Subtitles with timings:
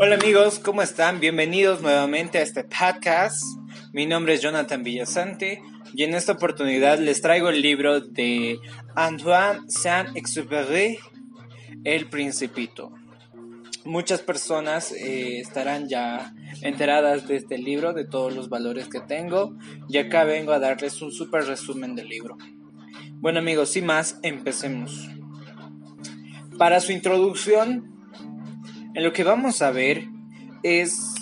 [0.00, 1.18] Hola amigos, ¿cómo están?
[1.18, 3.42] Bienvenidos nuevamente a este podcast.
[3.92, 5.60] Mi nombre es Jonathan Villasante
[5.92, 8.60] y en esta oportunidad les traigo el libro de
[8.94, 10.98] Antoine Saint-Exupéry,
[11.82, 12.92] El Principito.
[13.84, 19.56] Muchas personas eh, estarán ya enteradas de este libro, de todos los valores que tengo,
[19.88, 22.38] y acá vengo a darles un súper resumen del libro.
[23.14, 25.08] Bueno amigos, sin más, empecemos.
[26.56, 27.97] Para su introducción,
[28.98, 30.08] en lo que vamos a ver
[30.64, 31.14] es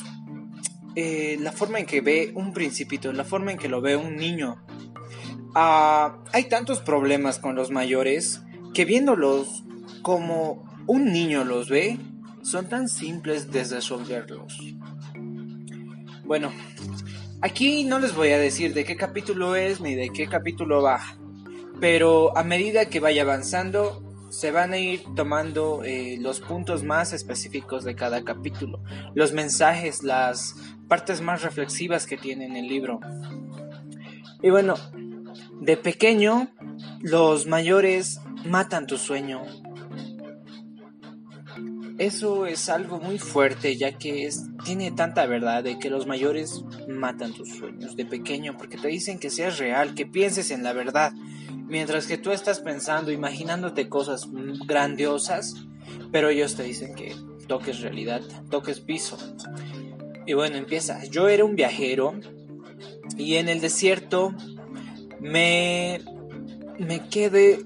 [0.94, 4.16] eh, la forma en que ve un principito, la forma en que lo ve un
[4.16, 4.64] niño.
[5.54, 8.40] Ah, hay tantos problemas con los mayores
[8.72, 9.62] que viéndolos
[10.00, 11.98] como un niño los ve,
[12.40, 14.58] son tan simples de resolverlos.
[16.24, 16.52] Bueno,
[17.42, 21.02] aquí no les voy a decir de qué capítulo es ni de qué capítulo va,
[21.78, 24.05] pero a medida que vaya avanzando
[24.36, 28.83] se van a ir tomando eh, los puntos más específicos de cada capítulo,
[29.14, 30.55] los mensajes, las
[30.88, 33.00] partes más reflexivas que tiene en el libro.
[34.42, 34.74] Y bueno,
[35.62, 36.48] de pequeño,
[37.00, 39.41] los mayores matan tu sueño.
[41.96, 44.28] Eso es algo muy fuerte, ya que
[44.66, 49.18] tiene tanta verdad de que los mayores matan tus sueños de pequeño, porque te dicen
[49.18, 51.14] que seas real, que pienses en la verdad,
[51.69, 54.28] Mientras que tú estás pensando, imaginándote cosas
[54.67, 55.55] grandiosas,
[56.12, 57.14] pero ellos te dicen que
[57.48, 59.19] toques realidad, toques piso.
[60.27, 61.05] Y bueno, empieza.
[61.05, 62.14] Yo era un viajero
[63.17, 64.34] y en el desierto
[65.20, 66.00] me,
[66.78, 67.64] me quedé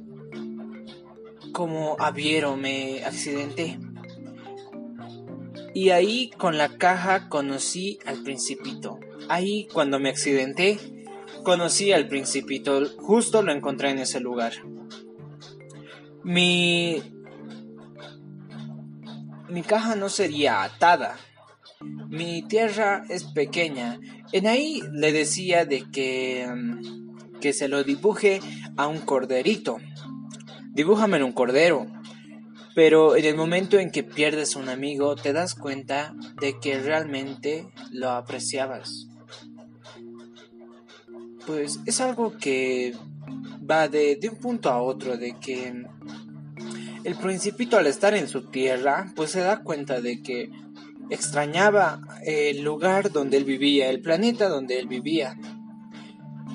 [1.53, 3.79] como aviero, me accidenté.
[5.75, 8.98] Y ahí con la caja conocí al principito.
[9.29, 10.79] Ahí cuando me accidenté
[11.44, 14.52] Conocí al principito, justo lo encontré en ese lugar.
[16.22, 17.02] Mi...
[19.48, 21.16] Mi caja no sería atada.
[22.08, 23.98] Mi tierra es pequeña.
[24.33, 26.46] En ahí le decía de que...
[27.40, 28.40] que se lo dibuje
[28.77, 29.79] a un corderito.
[30.73, 31.86] Dibújame un cordero.
[32.74, 37.68] Pero en el momento en que pierdes un amigo te das cuenta de que realmente
[37.90, 39.10] lo apreciabas
[41.50, 42.94] pues es algo que
[43.68, 45.84] va de, un punto a otro, de que
[47.02, 50.48] el principito al estar en su tierra, pues se da cuenta de que
[51.11, 55.36] extrañaba el lugar donde él vivía, el planeta donde él vivía.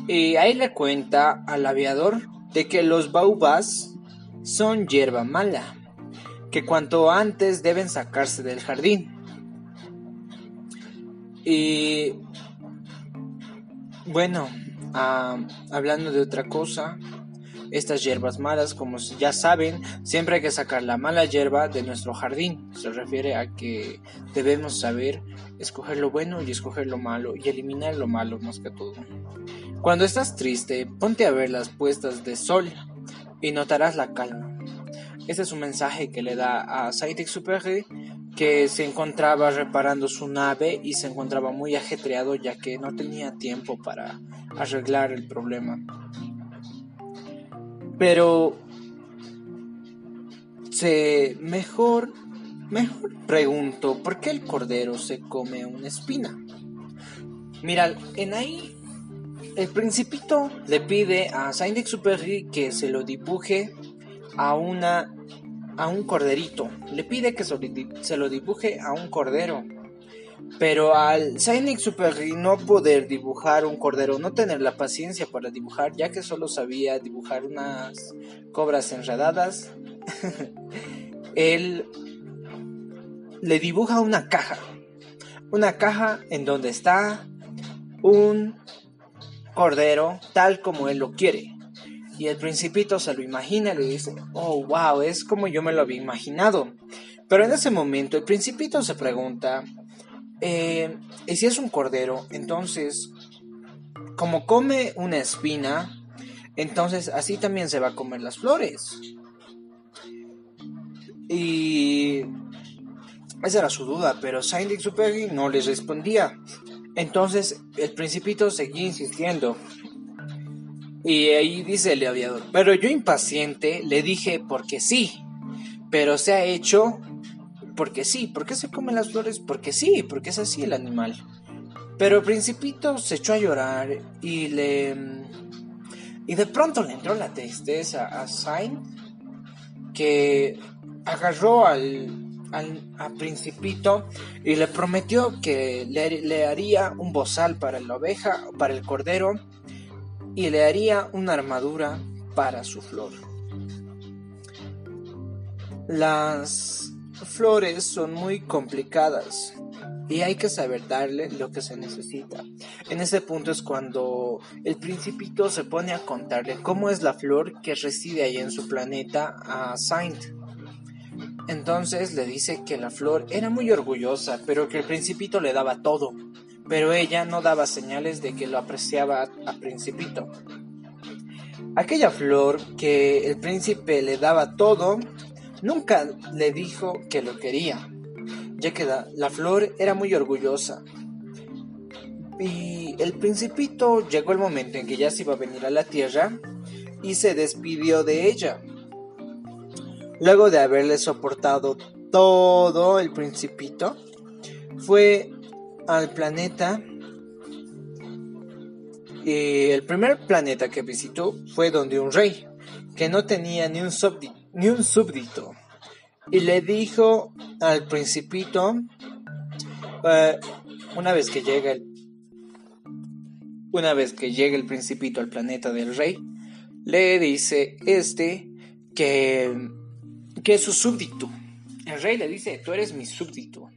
[0.07, 3.95] Y ahí le cuenta al aviador de que los baubas
[4.43, 5.75] son hierba mala,
[6.51, 9.13] que cuanto antes deben sacarse del jardín.
[11.43, 12.13] Y
[14.05, 14.47] bueno,
[14.95, 16.97] hablando de otra cosa,
[17.71, 22.13] estas hierbas malas, como ya saben, siempre hay que sacar la mala hierba de nuestro
[22.13, 22.69] jardín.
[22.73, 23.99] Se refiere a que
[24.33, 25.21] debemos saber
[25.59, 28.93] escoger lo bueno y escoger lo malo y eliminar lo malo más que todo.
[29.81, 32.71] Cuando estás triste, ponte a ver las puestas de sol
[33.41, 34.57] y notarás la calma.
[35.27, 37.85] Este es un mensaje que le da a Saint-Exupéry
[38.35, 43.33] que se encontraba reparando su nave y se encontraba muy ajetreado ya que no tenía
[43.35, 44.19] tiempo para
[44.57, 45.77] arreglar el problema.
[47.97, 48.57] Pero
[50.69, 52.11] se mejor
[52.69, 56.37] mejor pregunto, ¿por qué el cordero se come una espina?
[57.63, 58.75] Mira, en ahí
[59.55, 63.71] el principito le pide a Saint-Exupéry que se lo dibuje
[64.37, 65.13] a una
[65.77, 66.69] a un corderito.
[66.91, 69.63] Le pide que se lo dibuje a un cordero.
[70.59, 76.09] Pero al Saint-Exupéry no poder dibujar un cordero, no tener la paciencia para dibujar, ya
[76.11, 78.13] que solo sabía dibujar unas
[78.51, 79.71] cobras enredadas,
[81.35, 81.85] él
[83.41, 84.57] le dibuja una caja.
[85.51, 87.27] Una caja en donde está
[88.01, 88.55] un
[89.53, 91.54] cordero tal como él lo quiere.
[92.17, 95.73] Y el principito se lo imagina y le dice, oh, wow, es como yo me
[95.73, 96.73] lo había imaginado.
[97.27, 99.63] Pero en ese momento el principito se pregunta,
[100.41, 102.25] eh, ¿y si es un cordero?
[102.29, 103.11] Entonces,
[104.15, 106.05] como come una espina,
[106.55, 109.01] entonces así también se va a comer las flores.
[111.27, 112.23] Y
[113.43, 116.39] esa era su duda, pero Saint-Exupéry no les respondía.
[116.95, 119.57] Entonces el principito seguía insistiendo.
[121.05, 125.23] Y ahí dice el aviador, pero yo impaciente le dije porque sí,
[125.91, 126.99] pero se ha hecho
[127.75, 128.27] porque sí.
[128.27, 129.39] ¿Por qué se comen las flores?
[129.39, 131.15] Porque sí, porque es así el animal.
[131.97, 133.89] Pero el principito se echó a llorar
[134.21, 134.95] y le...
[136.27, 138.79] Y de pronto le entró la tristeza a Saint,
[139.93, 140.59] que
[141.05, 144.07] agarró al, al Principito
[144.43, 149.39] y le prometió que le, le, haría un bozal para la oveja, para el cordero
[150.35, 151.99] y le haría una armadura
[152.35, 153.11] para su flor.
[155.87, 156.91] Las
[157.23, 159.53] flores son muy complicadas
[160.09, 162.43] y hay que saber darle lo que se necesita.
[162.89, 167.61] En ese punto es cuando el principito se pone a contarle cómo es la flor
[167.61, 170.17] que reside ahí en su planeta a Saint.
[171.47, 175.81] Entonces le dice que la flor era muy orgullosa, pero que el principito le daba
[175.81, 176.13] todo,
[176.67, 180.31] pero ella no daba señales de que lo apreciaba a principito.
[181.75, 184.99] Aquella flor que el príncipe le daba todo,
[185.61, 187.89] nunca le dijo que lo quería
[188.57, 190.83] ya que la, flor era muy orgullosa.
[192.39, 195.83] Y el principito llegó el momento en que ya se iba a venir a la
[195.83, 196.39] tierra
[197.01, 198.61] y se despidió de ella.
[200.19, 201.77] Luego de haberle soportado
[202.11, 203.95] todo el principito,
[204.77, 205.31] fue
[205.87, 206.81] al planeta
[209.23, 212.45] y el primer planeta que visitó fue donde un rey,
[212.95, 213.89] que no tenía ni un,
[214.53, 215.53] ni un súbdito
[216.31, 218.75] y le dijo al principito,
[220.03, 220.37] eh,
[220.95, 221.83] una vez que llega el,
[223.71, 226.17] una vez que llega el principito al planeta del rey,
[226.85, 228.49] le dice este
[228.95, 229.69] que,
[230.43, 231.29] que es su súbdito.
[231.85, 233.69] El rey le dice, tú eres mi súbdito.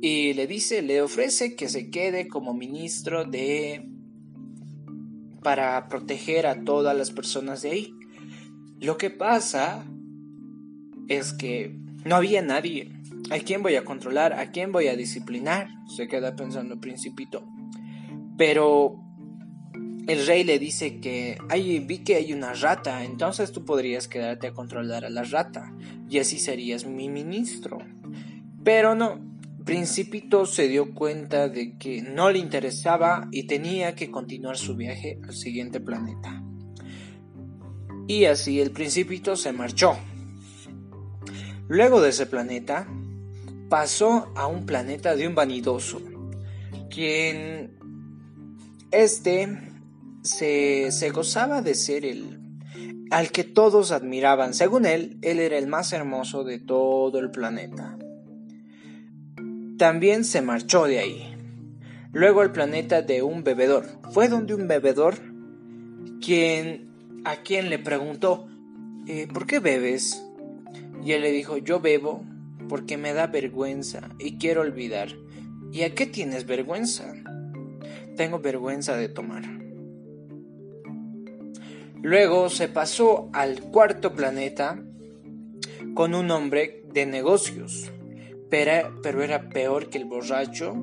[0.00, 3.88] Y le dice, le ofrece que se quede como ministro de
[5.42, 7.94] para proteger a todas las personas de ahí.
[8.80, 9.86] Lo que pasa
[11.08, 12.92] es que no había nadie.
[13.30, 14.32] ¿A quién voy a controlar?
[14.32, 15.68] ¿A quién voy a disciplinar?
[15.96, 17.46] Se queda pensando el principito.
[18.36, 19.00] Pero
[20.06, 24.48] el rey le dice que Ay, vi que hay una rata, entonces tú podrías quedarte
[24.48, 25.72] a controlar a la rata
[26.08, 27.78] y así serías mi ministro.
[28.62, 29.20] Pero no,
[29.66, 35.18] Principito se dio cuenta de que no le interesaba y tenía que continuar su viaje
[35.24, 36.40] al siguiente planeta.
[38.06, 39.96] Y así el Principito se marchó.
[41.66, 42.86] Luego de ese planeta,
[43.68, 46.00] pasó a un planeta de un vanidoso,
[46.88, 47.76] quien
[48.92, 49.48] este
[50.22, 52.40] se, se gozaba de ser el
[53.10, 54.54] al que todos admiraban.
[54.54, 57.98] Según él, él era el más hermoso de todo el planeta.
[59.78, 61.34] También se marchó de ahí.
[62.12, 63.84] Luego al planeta de un bebedor.
[64.12, 65.16] Fue donde un bebedor
[66.20, 66.86] quien
[67.24, 68.48] a quien le preguntó
[69.08, 70.24] eh, ¿por qué bebes?
[71.04, 72.24] Y él le dijo, yo bebo
[72.68, 75.10] porque me da vergüenza y quiero olvidar.
[75.70, 77.14] ¿Y a qué tienes vergüenza?
[78.16, 79.44] Tengo vergüenza de tomar.
[82.02, 84.82] Luego se pasó al cuarto planeta
[85.94, 87.92] con un hombre de negocios,
[88.50, 90.74] pero, pero era peor que el borracho,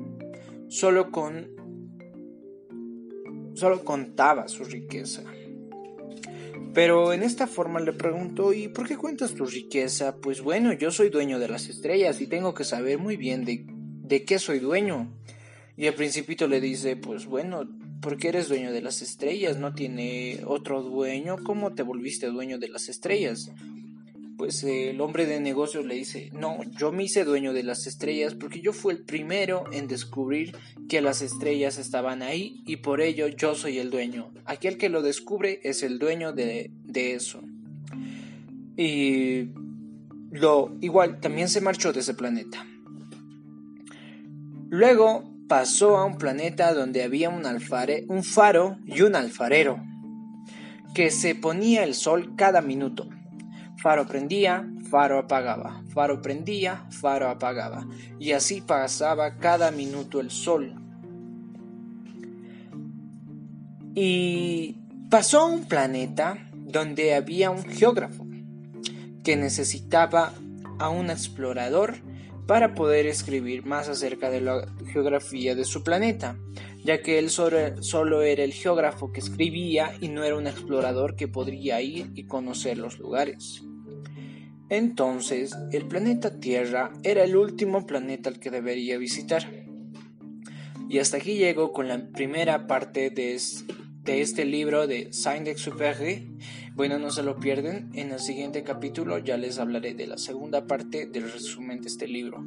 [0.68, 1.54] solo con
[3.54, 5.22] solo contaba su riqueza.
[6.74, 10.16] Pero en esta forma le preguntó, ¿y por qué cuentas tu riqueza?
[10.16, 13.64] Pues bueno, yo soy dueño de las estrellas y tengo que saber muy bien de,
[13.68, 15.12] de qué soy dueño.
[15.76, 17.68] Y el principito le dice, pues bueno,
[18.00, 19.56] ¿por qué eres dueño de las estrellas?
[19.56, 21.36] ¿No tiene otro dueño?
[21.44, 23.52] ¿Cómo te volviste dueño de las estrellas?
[24.44, 28.34] Pues el hombre de negocios le dice, no, yo me hice dueño de las estrellas
[28.34, 30.54] porque yo fui el primero en descubrir
[30.86, 34.34] que las estrellas estaban ahí y por ello yo soy el dueño.
[34.44, 37.40] Aquel que lo descubre es el dueño de, de eso.
[38.76, 39.48] Y
[40.30, 42.66] lo igual también se marchó de ese planeta.
[44.68, 49.82] Luego pasó a un planeta donde había un, alfare, un faro y un alfarero
[50.94, 53.08] que se ponía el sol cada minuto.
[53.84, 57.86] Faro prendía, faro apagaba, faro prendía, faro apagaba,
[58.18, 60.74] y así pasaba cada minuto el sol.
[63.94, 64.78] Y
[65.10, 68.26] pasó a un planeta donde había un geógrafo
[69.22, 70.32] que necesitaba
[70.78, 71.96] a un explorador
[72.46, 76.38] para poder escribir más acerca de la geografía de su planeta,
[76.82, 81.28] ya que él solo, era el geógrafo que escribía y no era un explorador que
[81.28, 83.62] podría ir y conocer los lugares.
[84.70, 89.64] Entonces, el planeta Tierra era el último planeta al que debería visitar.
[90.88, 93.34] Y hasta aquí llego con la primera parte de,
[94.06, 96.38] este libro de Saint-Exupéry.
[96.74, 97.90] Bueno, no se lo pierden.
[97.94, 102.08] En el siguiente capítulo ya les hablaré de la segunda parte del resumen de este
[102.08, 102.44] libro.